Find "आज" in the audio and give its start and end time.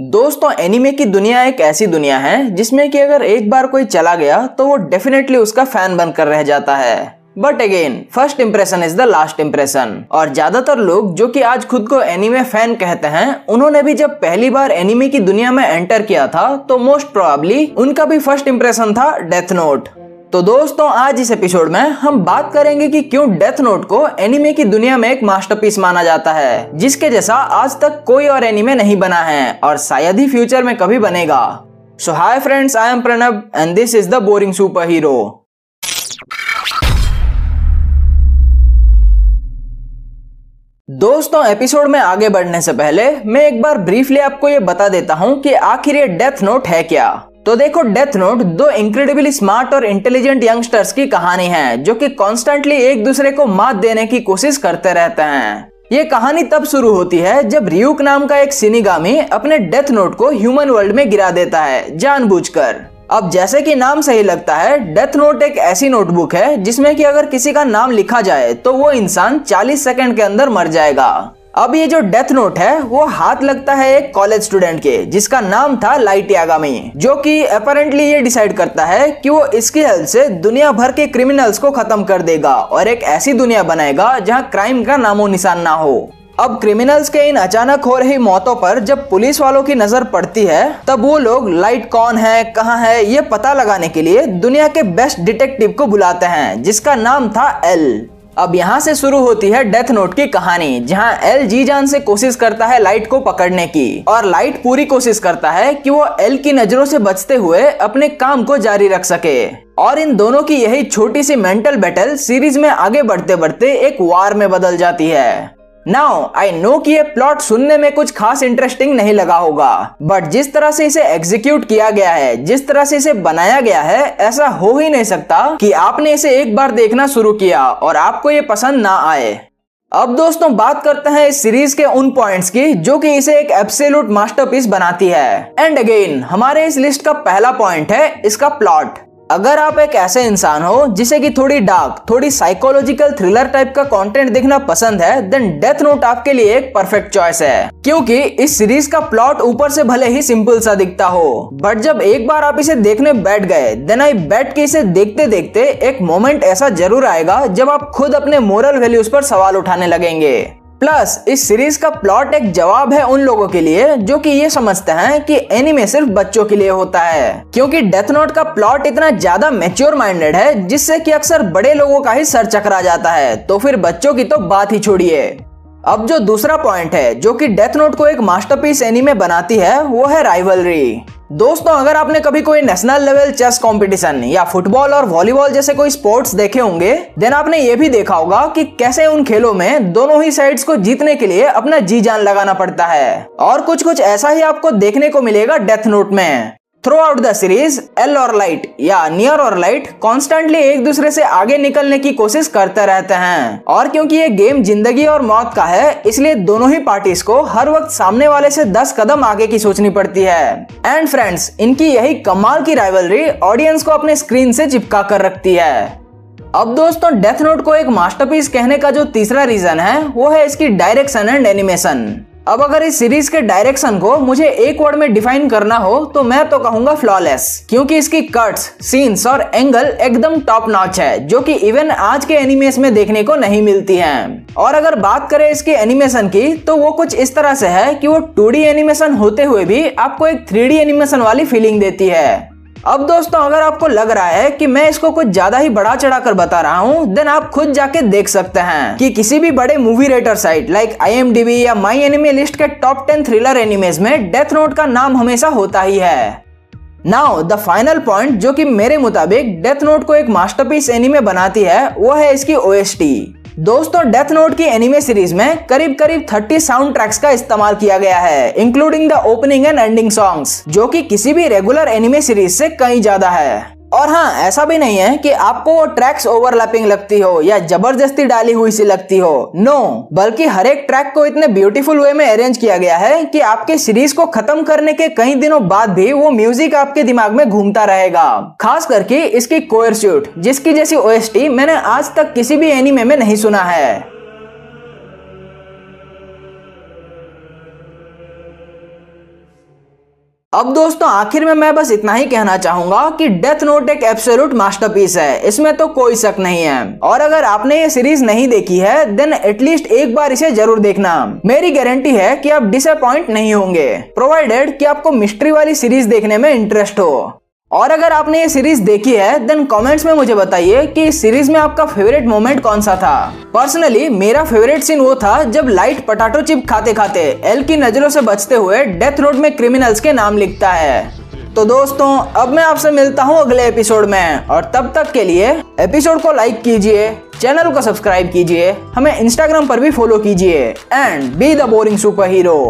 11.42-11.66, 20.90-21.20, 27.34-27.78, 231.90-232.24, 291.88-292.14